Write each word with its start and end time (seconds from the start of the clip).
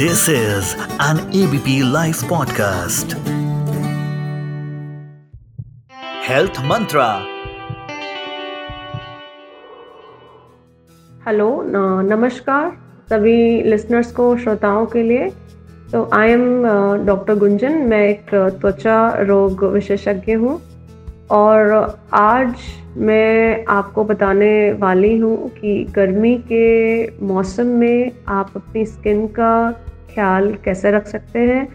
This 0.00 0.28
is 0.28 0.76
an 1.00 1.18
ABP 1.34 1.82
Life 1.82 2.20
podcast. 2.32 3.14
Health 6.26 6.60
Mantra. 6.62 7.08
Hello 11.26 11.48
नमस्कार 12.10 12.70
सभी 13.10 13.62
listeners 13.62 14.12
को, 14.12 14.36
श्रोताओं 14.36 14.86
के 14.86 15.02
लिए 15.02 15.28
तो 15.92 16.08
आई 16.12 16.30
एम 16.30 16.64
डॉक्टर 17.06 17.34
गुंजन 17.34 17.72
मैं 17.72 18.08
एक 18.08 18.34
त्वचा 18.34 19.08
रोग 19.18 19.64
विशेषज्ञ 19.64 20.32
हूँ 20.32 20.60
और 21.30 21.70
आज 22.14 22.54
मैं 22.96 23.64
आपको 23.68 24.04
बताने 24.04 24.72
वाली 24.72 25.16
हूँ 25.18 25.48
कि 25.50 25.84
गर्मी 25.94 26.34
के 26.52 27.26
मौसम 27.26 27.66
में 27.78 28.12
आप 28.28 28.52
अपनी 28.56 28.84
स्किन 28.86 29.26
का 29.28 29.70
ख्याल 30.14 30.52
कैसे 30.64 30.90
रख 30.90 31.06
सकते 31.06 31.38
हैं 31.38 31.66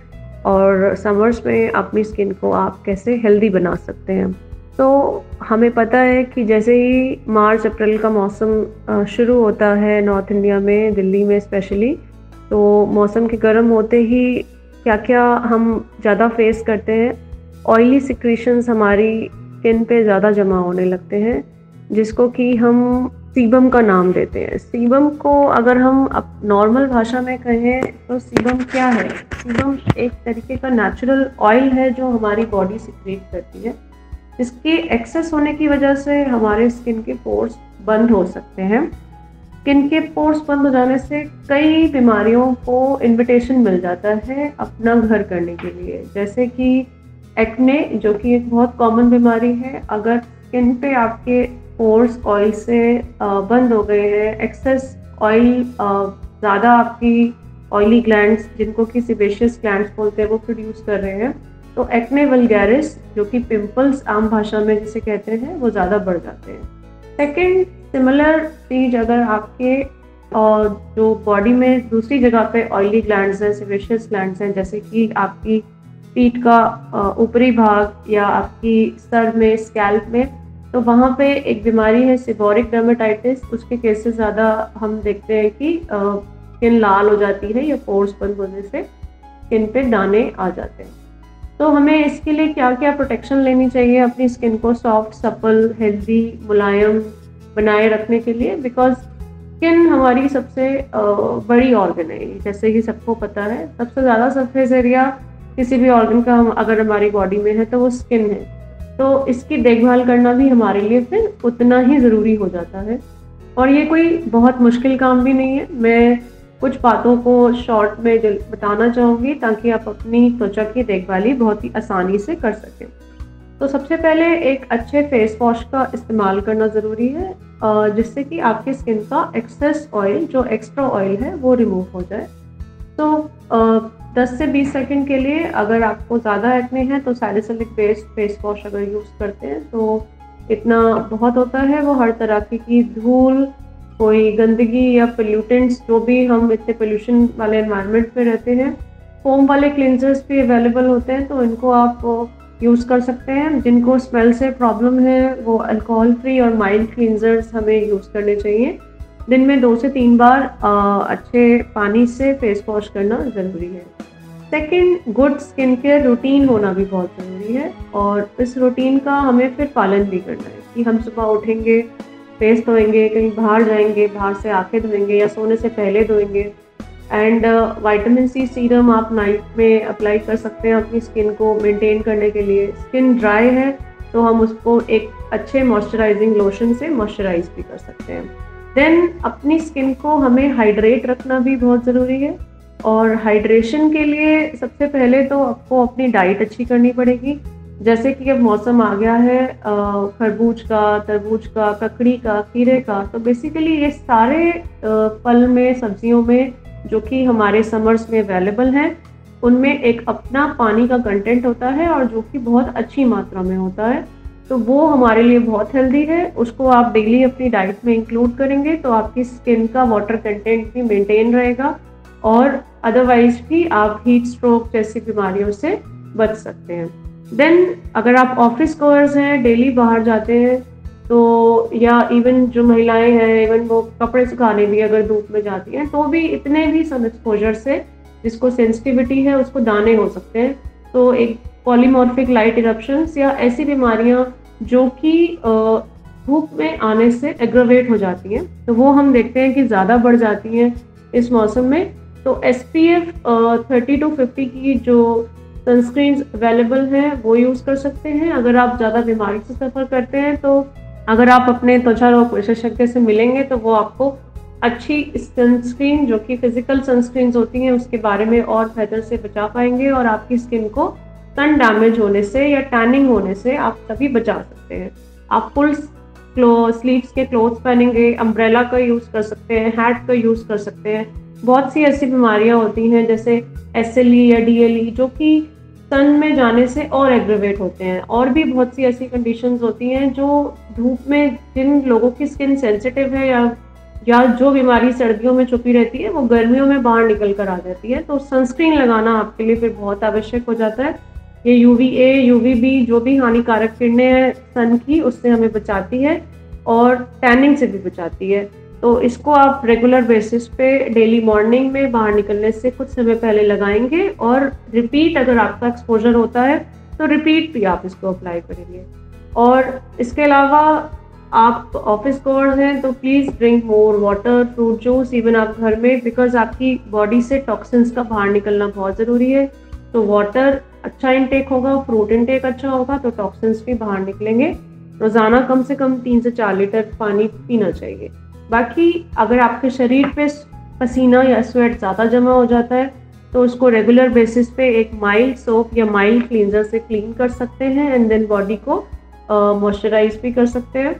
और 0.45 0.95
समर्स 0.95 1.45
में 1.45 1.69
अपनी 1.71 2.03
स्किन 2.03 2.31
को 2.31 2.51
आप 2.51 2.81
कैसे 2.85 3.15
हेल्दी 3.15 3.49
बना 3.49 3.75
सकते 3.75 4.13
हैं। 4.13 4.31
तो 4.77 5.23
हमें 5.43 5.69
पता 5.71 5.99
है 5.99 6.23
कि 6.23 6.43
जैसे 6.45 6.75
ही 6.75 7.17
मार्च, 7.27 7.65
अप्रैल 7.67 7.97
का 7.97 8.09
मौसम 8.09 9.05
शुरू 9.05 9.39
होता 9.41 9.67
है 9.75 10.01
नॉर्थ 10.01 10.31
इंडिया 10.31 10.59
में, 10.59 10.93
दिल्ली 10.93 11.23
में 11.23 11.39
स्पेशली 11.39 11.93
तो 12.49 12.85
मौसम 12.85 13.27
के 13.27 13.37
गर्म 13.37 13.69
होते 13.69 13.97
ही 13.97 14.33
क्या 14.83 14.95
क्या 14.97 15.23
हम 15.45 15.85
ज़्यादा 16.01 16.27
फेस 16.29 16.63
करते 16.67 16.91
हैं? 16.91 17.13
ऑयली 17.67 17.99
सिक्रीशंस 17.99 18.69
हमारी 18.69 19.29
स्किन 19.63 19.83
पे 19.83 20.01
ज़्यादा 20.03 20.29
जमा 20.31 20.57
होने 20.57 20.85
लगते 20.85 21.19
हैं, 21.21 21.43
जिसको 21.91 22.27
कि 22.29 22.55
हम 22.55 23.09
सीबम 23.33 23.67
का 23.69 23.81
नाम 23.81 24.11
देते 24.13 24.39
हैं। 24.39 24.57
सीबम 24.57 25.07
को 25.17 25.31
अगर 25.49 25.77
हम 25.77 26.05
अब 26.05 26.41
नॉर्मल 26.45 26.87
भाषा 26.87 27.21
में 27.21 27.37
कहें 27.37 27.83
तो 28.07 28.17
सीबम 28.19 28.57
क्या 28.71 28.87
है? 28.87 29.07
सीबम 29.09 29.77
एक 29.97 30.11
तरीके 30.25 30.55
का 30.55 30.69
नेचुरल 30.69 31.29
ऑयल 31.41 31.69
है 31.71 31.89
जो 31.91 32.07
हमारी 32.07 32.45
बॉडी 32.45 32.79
सिक्रेट 32.79 33.21
करती 33.31 33.63
है। 33.63 33.73
इसके 34.39 34.75
एक्सेस 34.95 35.31
होने 35.33 35.53
की 35.53 35.67
वजह 35.67 35.95
से 35.95 36.21
हमारे 36.23 36.69
स्किन 36.69 37.01
के 37.01 37.13
पोर्स 37.23 37.55
बंद 37.85 38.11
हो 38.11 38.25
सकते 38.25 38.61
हैं। 38.63 38.87
स्किन 39.61 39.87
के 39.89 39.99
पोर्स 40.09 40.41
बंद 40.47 40.65
हो 40.65 40.69
जाने 40.69 40.97
से 40.97 41.23
कई 41.49 41.87
बीमारियों 41.87 42.53
को 42.65 42.99
इनविटेशन 43.03 43.59
मिल 43.59 43.79
जाता 43.81 44.19
है 44.25 44.53
अपना 44.59 44.95
घर 44.95 45.23
करने 45.23 45.55
के 45.55 45.71
लिए। 45.73 46.03
जैसे 46.13 46.47
कि 46.47 46.85
एक्ने 47.37 47.79
जो 47.93 48.13
कि 48.13 48.33
एक 48.35 48.49
बहुत 48.49 48.75
कॉमन 48.77 49.09
बीमारी 49.09 49.51
है, 49.53 49.81
अगर 49.89 50.19
स्किन 50.19 50.73
पे 50.75 50.93
आपके 50.95 51.41
पोर्स 51.77 52.19
ऑयल 52.25 52.51
से 52.53 52.81
बंद 53.21 53.73
हो 53.73 53.81
गए 53.83 54.09
हैं 54.09 54.39
एक्सेस 54.41 54.95
ऑयल 55.21 55.63
ज़्यादा 55.73 56.71
आपकी 56.71 57.33
ऑयली 57.71 58.01
ग्लैंड्स 58.01 58.45
जिनको 58.57 58.85
कि 58.85 59.01
सिबेशियस 59.01 59.57
ग्लैंड्स 59.61 59.91
बोलते 59.95 60.21
हैं, 60.21 60.29
वो 60.29 60.37
प्रोड्यूस 60.37 60.83
कर 60.85 60.99
रहे 60.99 61.13
हैं 61.13 61.33
तो 61.75 61.87
एक्ने 61.93 62.25
वलगैरिस 62.25 62.95
जो 63.15 63.25
कि 63.25 63.39
पिंपल्स 63.41 64.03
आम 64.07 64.27
भाषा 64.29 64.59
में 64.59 64.77
जिसे 64.79 64.99
कहते 64.99 65.31
हैं, 65.31 65.55
वो 65.55 65.69
ज़्यादा 65.69 65.97
बढ़ 65.99 66.17
जाते 66.17 66.51
हैं। 66.51 66.61
सेकेंड 67.17 67.65
सिमिलर 67.91 68.45
चीज़ 68.69 68.97
अगर 68.97 69.21
आपके 69.21 69.81
और 70.35 70.67
जो 70.95 71.13
बॉडी 71.25 71.53
में 71.53 71.89
दूसरी 71.89 72.19
जगह 72.19 72.43
पे 72.53 72.67
ऑयली 72.69 73.01
ग्लैंड्स 73.01 73.41
हैं 73.41 73.53
सिबेशियस 73.53 74.07
ग्लैंड्स 74.09 74.41
हैं, 74.41 74.53
जैसे 74.53 74.79
कि 74.81 75.09
आपकी 75.17 75.63
पीठ 76.15 76.37
का 76.37 77.15
ऊपरी 77.19 77.51
भाग 77.51 78.11
या 78.11 78.25
आपकी 78.25 78.95
सर 79.01 79.35
में, 79.35 79.55
स्कैल्प 79.57 80.05
में 80.09 80.41
तो 80.73 80.81
वहाँ 80.81 81.13
पे 81.17 81.33
एक 81.33 81.63
बीमारी 81.63 82.03
है, 82.03 82.17
सिबोरिक 82.17 82.69
डर्मेटाइटिस 82.71 83.43
उसके 83.53 83.77
केसेस 83.77 84.15
ज़्यादा 84.15 84.71
हम 84.77 84.99
देखते 85.01 85.33
हैं 85.33 85.49
कि 85.51 85.79
स्किन 85.83 86.79
लाल 86.79 87.09
हो 87.09 87.15
जाती 87.17 87.51
है 87.53 87.65
या 87.65 87.75
पोर्स 87.85 88.13
बंद 88.21 88.37
होने 88.37 88.61
से 88.61 88.83
स्किन 88.83 89.65
पे 89.65 89.83
दाने 89.91 90.31
आ 90.39 90.49
जाते 90.49 90.83
हैं। 90.83 90.91
तो 91.59 91.67
हमें 91.69 92.05
इसके 92.05 92.31
लिए 92.31 92.47
क्या 92.53 92.71
क्या 92.75 92.95
प्रोटेक्शन 92.95 93.37
लेनी 93.39 93.69
चाहिए 93.69 93.97
अपनी 94.01 94.29
स्किन 94.29 94.57
को? 94.57 94.73
सॉफ्ट 94.75 95.13
सपल 95.15 95.73
हेल्दी 95.79 96.39
मुलायम, 96.45 96.99
बनाए 97.55 97.87
रखने 97.89 98.19
के 98.19 98.33
लिए 98.33 98.55
बिकॉज़ 98.57 98.93
स्किन 98.93 99.87
हमारी 99.87 100.29
सबसे 100.29 100.69
बड़ी 100.95 101.73
ऑर्गन 101.75 102.11
है। 102.11 102.39
जैसे 102.39 102.71
कि 102.73 102.81
सबको 102.81 103.13
पता 103.15 103.43
है, 103.43 103.67
सबसे 103.77 104.01
ज़्यादा 104.01 104.29
सरफेस 104.29 104.71
एरिया 104.71 105.05
किसी 105.55 105.77
भी 105.77 105.89
ऑर्गन 105.89 106.21
का 106.21 106.35
हम 106.35 106.49
अगर 106.49 106.81
हमारी 106.81 107.09
बॉडी 107.09 107.37
में 107.37 107.53
है 107.55 107.65
तो 107.65 107.79
वो 107.79 107.89
स्किन 107.91 108.29
है। 108.31 108.41
तो 108.97 109.25
इसकी 109.27 109.57
देखभाल 109.57 110.05
करना 110.05 110.33
भी 110.33 110.49
हमारे 110.49 110.81
लिए 110.81 111.01
फिर 111.03 111.33
उतना 111.45 111.79
ही 111.79 111.97
ज़रूरी 111.99 112.35
हो 112.35 112.47
जाता 112.49 112.79
है। 112.81 112.99
और 113.57 113.69
ये 113.69 113.85
कोई 113.85 114.17
बहुत 114.27 114.61
मुश्किल 114.61 114.97
काम 114.97 115.23
भी 115.23 115.33
नहीं 115.33 115.57
है। 115.57 115.67
मैं 115.73 116.19
कुछ 116.61 116.79
बातों 116.81 117.15
को 117.17 117.53
शॉर्ट 117.53 117.99
में 117.99 118.19
बताना 118.51 118.89
चाहूँगी 118.89 119.33
ताकि 119.35 119.69
आप 119.69 119.87
अपनी 119.87 120.29
त्वचा 120.31 120.63
की 120.63 120.83
देखभाल 120.83 121.33
बहुत 121.33 121.63
ही 121.63 121.71
आसानी 121.77 122.19
से 122.19 122.35
कर 122.35 122.53
सकें। 122.53 122.87
तो 123.59 123.67
सबसे 123.67 123.95
पहले 123.97 124.25
एक 124.51 124.65
अच्छे 124.71 125.01
फेस 125.07 125.37
वॉश 125.41 125.63
का 125.63 125.89
इस्तेमाल 125.93 126.39
करना 126.41 126.67
ज़रूरी 126.67 127.07
है 127.07 127.33
जिससे 127.95 128.23
कि 128.23 128.39
आपकी 128.41 128.73
स्किन 128.73 128.97
का 129.03 129.31
एक्सेस 129.35 129.87
ऑयल 129.93 130.25
जो 130.25 130.43
एक्स्ट्रा 130.45 130.87
ऑयल 130.89 131.15
है, 131.15 131.35
वो 131.35 131.53
रिमूव 131.53 131.85
हो 131.93 132.01
जाए। 132.01 132.27
तो 132.97 133.05
10 134.13 134.37
से 134.37 134.47
20 134.47 134.71
सेकंड 134.73 135.07
के 135.07 135.17
लिए 135.17 135.43
अगर 135.55 135.83
आपको 135.83 136.17
ज़्यादा 136.19 136.55
एक्ने 136.57 136.81
हैं 136.83 137.01
तो 137.03 137.13
सैलिसिलिक 137.13 137.67
बेस्ड 137.75 138.15
फेस 138.15 138.37
वॉश 138.43 138.65
अगर 138.65 138.81
यूज़ 138.81 139.17
करते 139.19 139.47
हैं 139.47 139.61
तो 139.69 140.05
इतना 140.51 140.81
बहुत 141.11 141.37
होता 141.37 141.59
है 141.61 141.81
वो 141.81 141.93
हर 141.93 142.11
तरह 142.11 142.39
की, 142.39 142.57
की 142.57 142.83
धूल 142.83 143.45
कोई 143.97 144.31
गंदगी 144.37 144.91
या 144.97 145.05
पोल्यूटेंट्स 145.17 145.81
जो 145.87 145.99
भी 145.99 146.25
हम 146.25 146.51
इतने 146.51 146.73
पोल्यूशन 146.73 147.27
वाले 147.37 147.59
इन्वायरमेंट 147.59 148.11
में 148.17 148.23
रहते 148.25 148.55
हैं 148.55 148.71
फोम 149.23 149.45
वाले 149.47 149.69
क्लिनजर्स 149.69 150.23
भी 150.29 150.39
अवेलेबल 150.39 150.85
होते 150.85 151.13
हैं 151.13 151.27
तो 151.27 151.43
इनको 151.43 151.71
आप 151.71 152.01
यूज़ 152.63 152.87
कर 152.87 153.01
सकते 153.01 153.31
हैं। 153.31 153.61
जिनको 153.61 153.97
स्मेल 153.99 154.33
से 154.33 154.49
प्रॉब्लम 154.53 154.99
है 154.99 155.33
वो 155.43 155.57
अल्कोहल 155.57 156.13
फ्री 156.13 156.39
और 156.39 156.53
माइल्ड 156.55 156.93
क्लिनजर्स 156.93 157.53
हमें 157.53 157.87
यूज़ 157.87 158.11
करने 158.13 158.35
चाहिए। 158.35 158.77
दिन 159.29 159.41
में 159.41 159.59
दो 159.61 159.75
से 159.75 159.89
तीन 159.89 160.17
बार 160.17 160.41
आ, 160.63 160.99
अच्छे 160.99 161.61
पानी 161.75 162.05
से 162.07 162.33
फेस 162.33 162.63
वॉश 162.67 162.87
करना 162.89 163.17
ज़रूरी 163.25 163.67
है। 163.67 163.85
Second 164.51 165.13
good 165.15 165.37
skin 165.39 165.75
care 165.75 166.05
routine 166.07 166.47
होना 166.49 166.73
भी 166.73 166.85
बहुत 166.85 167.15
ज़रूरी 167.19 167.53
है 167.53 167.73
और 167.95 168.29
इस 168.39 168.57
रूटीन 168.57 168.97
का 168.99 169.13
हमें 169.19 169.55
फिर 169.55 169.71
पालन 169.75 170.03
भी 170.03 170.19
करना 170.19 170.49
है 170.49 170.61
कि 170.75 170.83
हम 170.83 171.01
सुबह 171.01 171.23
उठेंगे 171.23 171.81
फेस 172.39 172.65
धोएँगे 172.65 173.07
कहीं 173.09 173.31
बाहर 173.31 173.63
जाएँगे 173.63 174.07
बाहर 174.07 174.33
से 174.33 174.49
आके 174.51 174.79
धोएँगे 174.79 175.17
या 175.17 175.27
सोने 175.27 175.55
से 175.57 175.69
पहले 175.69 176.03
धोएँगे। 176.03 176.51
एंड 177.11 177.45
वाइटामिन 177.81 178.27
सी 178.27 178.45
सीरम 178.47 178.91
आप 178.91 179.11
नाइट 179.13 179.57
में 179.57 179.83
अप्लाई 179.83 180.19
कर 180.19 180.35
सकते 180.35 180.67
हैं 180.67 180.75
अपनी 180.75 180.99
स्किन 180.99 181.33
को 181.33 181.53
मेंटेन 181.61 182.01
करने 182.01 182.29
के 182.31 182.41
लिए। 182.41 182.67
स्किन 182.79 183.13
ड्राई 183.17 183.49
है 183.49 183.71
तो 184.13 184.21
हम 184.21 184.41
उसको 184.41 184.79
एक 184.81 185.09
अच्छे 185.33 185.63
मॉइस्चराइजिंग 185.63 186.35
लोशन 186.35 186.73
से 186.73 186.89
मॉइस्चराइज 186.89 187.49
भी 187.55 187.63
कर 187.63 187.77
सकते 187.77 188.13
हैं। 188.13 188.29
देन 188.75 189.07
अपनी 189.25 189.59
स्किन 189.59 189.93
को 189.93 190.15
हमें 190.17 190.53
हाइड्रेट 190.53 191.05
रखना 191.05 191.39
भी 191.39 191.55
बहुत 191.55 191.83
ज़रूरी 191.85 192.19
है। 192.21 192.37
और 192.85 193.13
हाइड्रेशन 193.15 193.91
के 193.91 194.03
लिए 194.03 194.47
सबसे 194.51 194.87
पहले 194.87 195.23
तो 195.23 195.39
आपको 195.39 195.85
अपनी 195.85 196.07
डाइट 196.07 196.41
अच्छी 196.41 196.65
करनी 196.65 196.91
पड़ेगी। 196.91 197.39
जैसे 197.81 198.11
कि 198.13 198.29
अब 198.29 198.39
मौसम 198.39 198.81
आ 198.81 198.93
गया 198.95 199.13
है 199.15 199.45
खरबूज 199.57 200.61
का, 200.61 200.99
तरबूज 200.99 201.47
का, 201.47 201.71
ककड़ी 201.73 202.15
का, 202.17 202.39
खीरे 202.43 202.79
का 202.79 203.03
तो 203.05 203.19
बेसिकली 203.19 203.75
ये 203.81 203.91
सारे 203.91 204.51
फल 205.23 205.47
में, 205.47 205.73
सब्जियों 205.79 206.21
में 206.23 206.53
जो 206.85 206.99
कि 206.99 207.23
हमारे 207.25 207.63
समर्स 207.63 208.09
में 208.09 208.19
अवेलेबल 208.21 208.69
हैं, 208.69 208.97
उनमें 209.43 209.79
एक 209.79 210.03
अपना 210.07 210.45
पानी 210.59 210.87
का 210.87 210.97
कंटेंट 210.99 211.45
होता 211.45 211.69
है 211.69 211.87
और 211.89 212.05
जो 212.05 212.21
कि 212.21 212.37
बहुत 212.39 212.75
अच्छी 212.75 213.05
मात्रा 213.05 213.41
में 213.41 213.55
होता 213.57 213.87
है। 213.87 214.05
तो 214.53 214.57
वो 214.57 214.85
हमारे 214.85 215.21
लिए 215.23 215.39
बहुत 215.39 215.73
हेल्दी 215.75 216.01
है। 216.05 216.25
उसको 216.37 216.65
आप 216.69 216.91
डेली 216.93 217.21
अपनी 217.23 217.47
डाइट 217.49 217.77
में 217.85 217.93
इंक्लूड 217.93 218.35
करेंगे 218.37 218.75
तो 218.75 218.91
आपकी 218.91 219.23
स्किन 219.23 219.65
का 219.67 219.83
वाटर 219.83 220.15
कंटेंट 220.15 220.73
भी 220.73 220.81
मेंटेन 220.81 221.33
रहेगा 221.35 221.73
और 222.23 222.59
अदरवाइज़ 222.83 223.41
भी 223.49 223.63
आप 223.73 224.03
हीट 224.05 224.25
स्ट्रोक 224.25 224.69
जैसी 224.73 224.99
बीमारियों 224.99 225.51
से 225.51 225.71
बच 226.17 226.35
सकते 226.37 226.73
हैं। 226.73 226.87
देन 227.37 227.75
अगर 227.95 228.15
आप 228.15 228.37
ऑफ़िस 228.39 228.77
गोअर्स 228.79 229.15
हैं 229.17 229.41
डेली 229.43 229.69
बाहर 229.71 230.03
जाते 230.03 230.37
हैं 230.39 230.59
तो 231.07 231.69
या 231.75 231.97
इवन 232.11 232.45
जो 232.47 232.63
महिलाएँ 232.63 233.11
हैं 233.11 233.41
इवन 233.47 233.67
वो 233.67 233.81
कपड़े 234.01 234.25
सुखाने 234.25 234.65
भी 234.65 234.79
अगर 234.81 235.07
धूप 235.07 235.31
में 235.31 235.41
जाती 235.41 235.75
हैं 235.75 235.87
तो 235.87 236.03
भी 236.03 236.25
इतने 236.27 236.65
भी 236.67 236.83
सन 236.83 237.05
एक्सपोजर 237.05 237.53
से 237.55 237.83
जिसको 238.23 238.49
सेंसिटिविटी 238.51 239.21
है, 239.23 239.35
उसको 239.37 239.59
दाने 239.61 239.95
हो 239.95 240.07
सकते 240.09 240.39
हैं। 240.39 240.55
तो 240.93 241.11
एक 241.15 241.37
पॉलीमॉर्फिक 241.65 242.29
लाइट 242.29 242.57
इरप्शन 242.57 243.07
या 243.17 243.31
ऐसी 243.41 243.65
बीमारियाँ 243.65 244.23
जो 244.63 244.87
कि 245.01 245.37
धूप 246.27 246.49
में 246.53 246.77
आने 246.79 247.09
से 247.11 247.35
एग्रोवेट 247.41 247.89
हो 247.89 247.97
जाती 247.97 248.33
हैं। 248.33 248.65
तो 248.65 248.73
वो 248.73 248.91
हम 248.91 249.11
देखते 249.13 249.39
हैं 249.39 249.53
कि 249.53 249.63
ज़्यादा 249.63 249.97
बढ़ 249.99 250.15
जाती 250.15 250.57
हैं 250.57 250.75
इस 251.13 251.31
मौसम 251.31 251.65
में। 251.65 251.93
तो 252.23 252.39
S 252.45 252.63
P 252.73 252.85
F 252.87 253.09
thirty 253.71 253.97
to 253.97 254.09
fifty 254.11 254.45
की 254.45 254.73
जो 254.75 255.29
सनस्क्रीन 255.65 256.21
अवेलेबल 256.35 256.85
हैं, 256.87 257.21
वो 257.23 257.35
यूज़ 257.35 257.63
कर 257.65 257.75
सकते 257.77 258.09
हैं। 258.09 258.31
अगर 258.33 258.55
आप 258.57 258.77
ज़्यादा 258.77 259.01
बीमारी 259.01 259.39
से 259.39 259.53
सफ़र 259.55 259.83
करते 259.85 260.17
हैं 260.17 260.35
तो 260.37 260.59
अगर 261.09 261.29
आप 261.29 261.49
अपने 261.49 261.77
त्वचा 261.79 262.09
रोग 262.09 262.33
विशेषज्ञ 262.33 262.87
से 262.87 262.99
मिलेंगे 263.01 263.43
तो 263.43 263.57
वो 263.57 263.73
आपको 263.73 264.13
अच्छी 264.63 265.03
सनस्क्रीन 265.17 266.05
जो 266.05 266.17
कि 266.17 266.35
फ़िज़िकल 266.37 266.81
सनस्क्रीन 266.81 267.31
होती 267.35 267.61
हैं, 267.61 267.71
उसके 267.71 267.97
बारे 267.99 268.25
में 268.25 268.41
और 268.41 268.65
बेहतर 268.67 269.01
से 269.01 269.17
बचा 269.17 269.47
पाएँगे 269.47 269.89
और 269.91 270.05
आपकी 270.07 270.37
स्किन 270.37 270.67
को 270.69 270.85
सन 271.33 271.57
डैमेज 271.57 271.99
होने 271.99 272.23
से 272.23 272.47
या 272.47 272.59
टैनिंग 272.61 273.09
होने 273.09 273.33
से 273.35 273.55
आप 273.55 273.77
तभी 273.89 274.07
बचा 274.07 274.33
सकते 274.33 274.75
हैं। 274.75 274.91
आप 275.31 275.51
फुल 275.55 275.73
क्लो 276.33 276.71
स्लीव्स 276.71 277.11
के 277.11 277.25
क्लोथ 277.25 277.63
पहनेंगे 277.63 278.13
अम्ब्रेला 278.13 278.63
का 278.63 278.77
यूज़ 278.77 279.11
कर 279.11 279.21
सकते 279.21 279.59
हैं 279.59 279.73
हैट 279.77 280.07
का 280.07 280.13
यूज़ 280.13 280.47
कर 280.47 280.57
सकते 280.57 280.89
हैं। 280.89 281.05
बहुत 281.45 281.73
सी 281.73 281.83
ऐसी 281.83 282.05
बीमारियाँ 282.05 282.57
होती 282.57 282.89
हैं, 282.89 283.05
जैसे 283.05 283.45
एसएलई 283.75 284.25
या 284.27 284.39
डीएलई 284.39 284.91
जो 284.91 285.07
कि 285.07 285.47
सन 285.89 286.05
में 286.05 286.35
जाने 286.35 286.67
से 286.67 286.83
और 286.83 287.13
एग्रेवेट 287.13 287.59
होते 287.59 287.83
हैं। 287.83 288.01
और 288.01 288.29
भी 288.29 288.43
बहुत 288.43 288.75
सी 288.75 288.83
ऐसी 288.83 289.05
कंडीशंस 289.05 289.61
होती 289.61 289.89
हैं 289.89 290.13
जो 290.13 290.57
धूप 290.77 290.99
में 291.07 291.35
जिन 291.55 291.81
लोगों 291.81 292.11
की 292.11 292.27
स्किन 292.27 292.55
सेंसिटिव 292.55 293.13
है 293.15 293.27
या 293.27 293.55
या 294.07 294.25
जो 294.25 294.51
बीमारी 294.51 294.91
सर्दियों 294.93 295.33
में 295.33 295.45
छुपी 295.45 295.73
रहती 295.73 295.97
है, 295.97 296.09
वो 296.09 296.21
गर्मियों 296.21 296.65
में 296.65 296.83
बाहर 296.83 297.07
निकल 297.07 297.33
कर 297.33 297.47
आ 297.47 297.57
जाती 297.57 297.91
है। 297.91 298.01
तो 298.01 298.17
सनस्क्रीन 298.19 298.73
लगाना 298.73 299.11
आपके 299.19 299.43
लिए 299.43 299.55
फिर 299.55 299.69
बहुत 299.69 300.03
आवश्यक 300.03 300.45
हो 300.47 300.53
जाता 300.53 300.83
है। 300.83 301.12
ये 301.45 301.53
U 301.53 301.73
V 301.75 301.87
A 301.87 302.13
U 302.15 302.37
V 302.39 302.53
B 302.55 302.85
जो 302.85 302.99
भी 302.99 303.15
हानिकारक 303.17 303.75
किरणें 303.79 304.05
हैं 304.05 304.33
सन 304.33 304.77
की, 304.77 304.99
उससे 305.01 305.29
हमें 305.29 305.51
बचाती 305.51 306.01
है 306.03 306.21
और 306.67 306.95
टैनिंग 307.21 307.55
से 307.57 307.67
भी 307.67 307.77
बचाती 307.79 308.31
है। 308.31 308.43
तो 308.81 308.99
इसको 309.01 309.31
आप 309.31 309.61
रेगुलर 309.65 310.01
बेसिस 310.03 310.47
पे 310.47 310.77
डेली 310.89 311.19
मॉर्निंग 311.21 311.71
में 311.71 311.91
बाहर 311.91 312.13
निकलने 312.15 312.51
से 312.51 312.71
कुछ 312.71 312.87
समय 312.89 313.15
पहले 313.15 313.43
लगाएँगे 313.43 314.07
और 314.21 314.51
रिपीट 314.73 315.17
अगर 315.17 315.37
आपका 315.37 315.67
एक्सपोजर 315.67 316.13
होता 316.13 316.41
है 316.41 316.57
तो 316.99 317.05
रिपीट 317.05 317.53
भी 317.53 317.63
आप 317.65 317.81
इसको 317.85 318.07
अप्लाई 318.07 318.41
करेंगे। 318.41 318.83
और 319.37 319.79
इसके 319.99 320.21
अलावा 320.21 320.59
आप 321.33 321.75
ऑफ़िस 321.75 322.19
गोअर्स 322.23 322.59
हैं 322.59 322.81
तो 322.81 322.91
please 322.91 323.29
drink 323.29 323.63
more 323.65 323.95
water 323.99 324.43
fruit 324.45 324.81
juice 324.81 325.13
even 325.13 325.35
आप 325.35 325.59
घर 325.59 325.79
में 325.79 325.99
बिकॉज़ 326.03 326.37
आपकी 326.37 326.75
बॉडी 326.89 327.21
से 327.21 327.37
टॉक्सिन्स 327.47 327.91
का 327.91 328.03
बाहर 328.03 328.29
निकलना 328.29 328.67
बहुत 328.67 328.97
ज़रूरी 328.97 329.31
है। 329.31 329.45
तो 329.93 330.03
वाटर 330.05 330.61
अच्छा 330.85 331.11
इनटेक 331.11 331.49
होगा 331.49 331.77
फ्रूट 331.81 332.11
इनटेक 332.11 332.45
अच्छा 332.45 332.69
होगा 332.69 332.97
तो 332.97 333.09
टॉक्सिन्स 333.11 333.63
भी 333.65 333.73
बाहर 333.75 333.99
निकलेंगे। 333.99 334.55
रोज़ाना 335.01 335.41
कम 335.41 335.63
से 335.63 335.75
कम 335.75 335.95
तीन 335.99 336.19
से 336.21 336.31
चार 336.31 336.55
लीटर 336.57 336.89
पानी 336.99 337.27
पीना 337.47 337.71
चाहिए। 337.71 338.09
बाकी 338.51 339.05
अगर 339.17 339.39
आपके 339.39 339.69
शरीर 339.71 340.11
पे 340.15 340.27
पसीना 340.79 341.21
या 341.23 341.41
स्वेट 341.43 341.77
ज़्यादा 341.79 342.05
जमा 342.07 342.33
हो 342.33 342.45
जाता 342.45 342.75
है 342.75 342.91
तो 343.33 343.43
उसको 343.43 343.69
रेगुलर 343.69 344.09
बेसिस 344.09 344.49
पे 344.49 344.67
एक 344.79 344.91
माइल्ड 345.01 345.35
सोप 345.37 345.77
या 345.77 345.85
माइल्ड 345.85 346.27
क्लींजर 346.27 346.63
से 346.63 346.79
क्लीन 346.79 347.13
कर 347.13 347.29
सकते 347.31 347.65
हैं 347.67 347.93
एंड 347.93 348.07
देन 348.09 348.25
बॉडी 348.27 348.55
को 348.67 348.75
मॉइस्चराइज 349.31 350.15
uh, 350.15 350.21
भी 350.21 350.31
कर 350.31 350.45
सकते 350.47 350.79
हैं। 350.79 350.95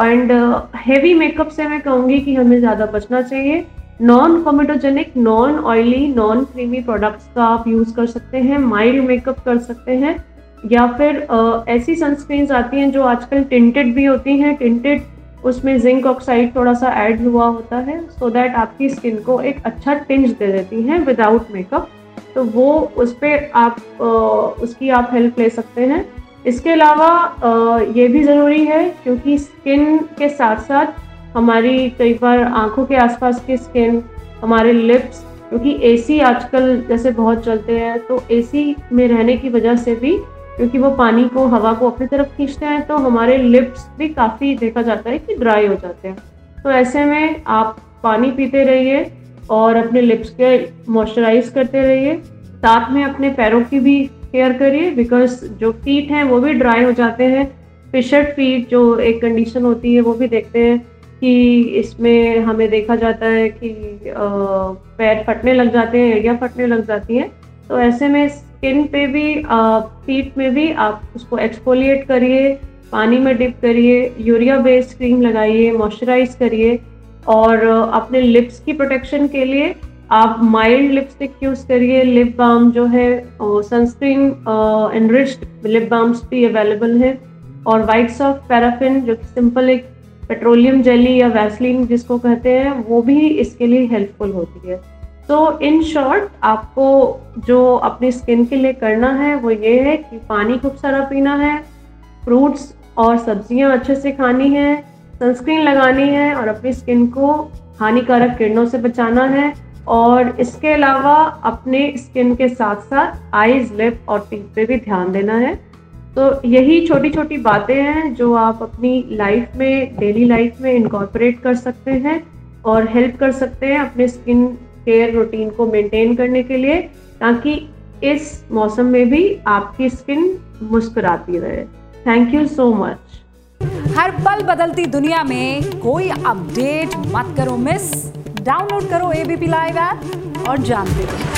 एंड 0.00 0.32
हैवी 0.76 1.12
मेकअप 1.14 1.48
से 1.48 1.66
मैं 1.68 1.80
कहूँगी 1.80 2.18
कि 2.20 2.34
हमें 2.34 2.58
ज़्यादा 2.58 2.86
बचना 2.86 3.20
चाहिए। 3.22 3.64
Non 4.00 4.42
comedogenic 4.42 5.16
non 5.16 5.58
oily 5.58 6.06
non 6.08 6.44
creamy 6.44 6.80
products 6.80 7.28
का 7.34 7.44
आप 7.44 7.68
यूज़ 7.68 7.94
कर 7.94 8.06
सकते 8.06 8.38
हैं 8.38 8.58
माइल्ड 8.58 9.04
मेकअप 9.04 9.38
कर 9.44 9.58
सकते 9.58 9.92
हैं 9.92 10.24
या 10.72 10.86
फिर 10.86 11.26
uh, 11.32 11.68
ऐसी 11.68 11.94
सनस्क्रीन्स 11.94 12.50
आती 12.50 12.76
हैं 12.76 12.90
जो 12.90 13.02
आजकल 13.02 13.44
टिंटेड 13.44 13.94
भी 13.94 14.04
होती 14.04 14.38
हैं 14.38 14.54
टिंटेड 14.56 15.02
उसमें 15.44 15.80
जिंक 15.80 16.06
ऑक्साइड 16.06 16.54
थोड़ा 16.56 16.74
सा 16.74 16.92
ऐड 16.92 17.26
हुआ 17.26 17.46
होता 17.46 17.76
है 17.76 18.00
सो 18.08 18.26
so 18.26 18.32
दैट 18.32 18.54
आपकी 18.54 18.88
स्किन 18.88 19.16
को 19.16 19.40
एक 19.40 19.64
अच्छा 19.64 19.94
टिंज 19.94 20.30
दे 20.30 20.52
देती 20.52 20.82
हैं 20.82 21.04
विदाउट 21.06 21.50
मेकअप 21.54 21.88
तो 22.34 22.44
वो 22.44 22.78
उस 22.96 23.12
पर 23.14 23.50
आप 23.54 23.76
आ, 24.02 24.04
उसकी 24.62 24.88
आप 24.88 25.10
हेल्प 25.12 25.38
ले 25.38 25.48
सकते 25.50 25.86
हैं। 25.86 26.04
इसके 26.46 26.70
अलावा 26.70 27.36
ये 27.96 28.08
भी 28.08 28.24
ज़रूरी 28.24 28.64
है 28.64 28.88
क्योंकि 29.02 29.38
स्किन 29.38 29.98
के 30.18 30.28
साथ 30.28 30.56
साथ 30.56 30.86
हमारी 31.34 31.88
कई 31.90 32.14
बार 32.14 32.42
आँखों 32.42 32.84
के 32.86 32.96
आसपास 32.96 33.44
की 33.46 33.56
स्किन 33.56 34.02
हमारे 34.42 34.72
लिप्स 34.72 35.24
क्योंकि 35.48 35.78
एसी 35.82 36.18
आजकल 36.20 36.82
जैसे 36.88 37.10
बहुत 37.10 37.44
चलते 37.44 37.78
हैं 37.78 37.98
तो 38.06 38.22
एसी 38.30 38.74
में 38.92 39.06
रहने 39.08 39.36
की 39.36 39.48
वजह 39.48 39.76
से 39.76 39.94
भी, 39.94 40.16
क्योंकि 40.56 40.78
वो 40.78 40.90
पानी 40.90 41.24
को, 41.24 41.46
हवा 41.46 41.72
को 41.72 41.90
अपनी 41.90 42.06
तरफ़ 42.06 42.36
खींचते 42.36 42.66
हैं 42.66 42.86
तो 42.86 42.96
हमारे 42.98 43.36
लिप्स 43.38 43.86
भी 43.98 44.08
काफ़ी 44.08 44.54
देखा 44.56 44.82
जाता 44.82 45.10
है 45.10 45.18
कि 45.18 45.34
ड्राई 45.34 45.66
हो 45.66 45.74
जाते 45.74 46.08
हैं। 46.08 46.16
तो 46.64 46.70
ऐसे 46.70 47.04
में 47.04 47.42
आप 47.46 47.78
पानी 48.02 48.30
पीते 48.30 48.64
रहिए 48.64 49.06
और 49.50 49.76
अपने 49.76 50.00
लिप्स 50.00 50.30
के 50.40 50.58
मॉइस्चराइज 50.88 51.48
करते 51.48 51.82
रहिए। 51.82 52.16
साथ 52.56 52.90
में 52.92 53.02
अपने 53.04 53.30
पैरों 53.30 53.60
की 53.62 53.80
भी 53.80 54.02
केयर 54.32 54.52
करिए 54.52 54.90
बिकॉज़ 54.90 55.44
जो 55.54 55.72
फीट 55.74 56.10
हैं, 56.10 56.24
वो 56.24 56.40
भी 56.40 56.52
ड्राई 56.52 56.84
हो 56.84 56.92
जाते 56.92 57.24
हैं। 57.24 57.46
फिशर्ट 57.92 58.28
फीट 58.28 58.68
जो 58.68 58.98
एक 58.98 59.20
कंडीशन 59.22 59.64
होती 59.64 59.94
है, 59.94 60.00
वो 60.00 60.12
भी 60.14 60.28
देखते 60.28 60.66
हैं। 60.66 60.78
कि 61.20 61.60
इसमें 61.78 62.38
हमें 62.40 62.68
देखा 62.70 62.96
जाता 62.96 63.26
है 63.26 63.48
कि 63.48 63.70
पैर 64.08 65.22
फटने 65.26 65.52
लग 65.52 65.72
जाते 65.72 65.98
हैं, 65.98 66.14
एड़ियाँ 66.16 66.36
फटने 66.36 66.66
लग 66.66 66.86
जाती 66.86 67.16
हैं। 67.16 67.30
तो 67.68 67.78
ऐसे 67.80 68.08
में 68.08 68.28
स्किन 68.28 68.82
पे 68.84 69.06
भी 69.06 69.34
फीट 70.06 70.38
में 70.38 70.52
भी 70.54 70.70
आप 70.72 71.02
उसको 71.16 71.38
एक्सपोलिएट 71.38 72.06
करिए, 72.06 72.52
पानी 72.92 73.18
में 73.18 73.36
डिप 73.38 73.56
करिए, 73.62 74.12
यूरिया 74.20 74.58
बेस्ड 74.58 74.96
क्रीम 74.98 75.20
लगाइए 75.22 75.70
मॉइस्चराइज 75.72 76.34
करिए 76.34 76.78
और 77.26 77.66
अपने 77.66 78.20
लिप्स 78.20 78.60
की 78.60 78.72
प्रोटेक्शन 78.72 79.26
के 79.28 79.44
लिए 79.44 79.74
आप 80.10 80.38
माइल्ड 80.42 80.92
लिपस्टिक 80.92 81.32
यूज़ 81.42 81.66
करिए। 81.68 82.02
लिप 82.02 82.36
बाम 82.38 82.70
जो 82.72 82.84
है 82.86 83.08
सनस्क्रीन 83.42 84.20
एनरिच्ड 84.94 85.66
लिप 85.66 85.88
बाम्स 85.90 86.22
भी 86.30 86.44
अवेलेबल 86.44 86.96
है। 86.96 87.18
और 87.66 87.84
वाइट्स 87.84 88.20
ऑफ़ 88.22 88.36
पैराफिन 88.48 89.00
जो 89.00 89.14
कि 89.14 89.24
सिंपल 89.24 89.70
एक 89.70 89.86
पेट्रोलियम 90.28 90.82
जेली 90.82 91.16
या 91.20 91.28
वैसलिन 91.28 91.86
जिसको 91.86 92.18
कहते 92.18 92.52
हैं, 92.52 92.84
वो 92.84 93.02
भी 93.02 93.28
इसके 93.28 93.66
लिए 93.66 93.86
हेल्पफुल 93.86 94.32
होती 94.32 94.68
है। 94.68 94.76
तो 95.28 95.58
इन 95.60 95.82
शॉर्ट, 95.82 96.28
आपको 96.44 97.20
जो 97.46 97.74
अपनी 97.76 98.12
स्किन 98.12 98.44
के 98.44 98.56
लिए 98.56 98.72
करना 98.72 99.12
है, 99.12 99.34
वो 99.34 99.50
ये 99.50 99.78
है 99.80 99.96
कि 99.96 100.18
पानी 100.18 100.58
खूब 100.58 100.76
सारा 100.76 101.00
पीना 101.04 101.34
है, 101.36 101.58
फ्रूट्स 102.24 102.74
और 102.98 103.18
सब्ज़ियाँ 103.18 103.72
अच्छे 103.72 103.94
से 103.96 104.12
खानी 104.12 104.48
है, 104.50 104.76
सनस्क्रीन 105.20 105.62
लगानी 105.62 106.08
है 106.08 106.34
और 106.34 106.48
अपनी 106.48 106.72
स्किन 106.72 107.06
को 107.06 107.32
हानिकारक 107.80 108.36
किरणों 108.38 108.66
से 108.66 108.78
बचाना 108.78 109.24
है 109.26 109.52
और 109.88 110.36
इसके 110.40 110.72
अलावा 110.72 111.14
अपने 111.44 111.92
स्किन 111.96 112.34
के 112.34 112.48
साथ 112.48 112.80
साथ 112.84 113.34
आईज, 113.34 113.72
लिप 113.72 114.08
और 114.08 114.26
टीथ 114.30 114.54
पे 114.54 114.64
भी 114.66 114.76
ध्यान 114.76 115.12
देना 115.12 115.36
है। 115.36 115.52
तो 116.18 116.48
यही 116.48 116.86
छोटी 116.86 117.10
छोटी 117.10 117.36
बातें 117.38 117.74
हैं 117.74 118.14
जो 118.14 118.32
आप 118.34 118.62
अपनी 118.62 119.04
लाइफ 119.10 119.52
में 119.56 119.96
डेली 119.98 120.24
लाइफ 120.24 120.56
में 120.60 120.72
इनकॉर्पोरेट 120.72 121.40
कर 121.40 121.54
सकते 121.54 121.90
हैं 122.06 122.16
और 122.66 122.88
हेल्प 122.88 123.16
कर 123.16 123.32
सकते 123.32 123.66
हैं 123.66 123.78
अपने 123.80 124.08
स्किन 124.08 124.46
केयर 124.84 125.14
रूटीन 125.14 125.50
को 125.50 125.66
मेंटेन 125.66 126.14
करने 126.16 126.42
के 126.42 126.56
लिए 126.56 126.80
ताकि 127.20 127.54
इस 128.04 128.44
मौसम 128.52 128.86
में 128.86 129.08
भी 129.10 129.22
आपकी 129.46 129.90
स्किन 129.90 130.38
मुस्कुराती 130.62 131.38
रहे। 131.38 131.64
थैंक 132.06 132.34
यू 132.34 132.46
सो 132.48 132.72
मच 132.74 133.20
हर 133.98 134.10
पल 134.26 134.42
बदलती 134.44 134.86
दुनिया 134.90 135.22
में 135.24 135.78
कोई 135.80 136.08
अपडेट 136.10 136.96
मत 137.14 137.34
करो 137.36 137.56
मिस 137.56 137.92
डाउनलोड 138.42 138.88
करो 138.90 139.12
एबीपी 139.12 139.46
लाइव 139.46 139.78
ऐप 139.78 140.48
और 140.48 140.58
जानते 140.62 141.04
रहो। 141.04 141.37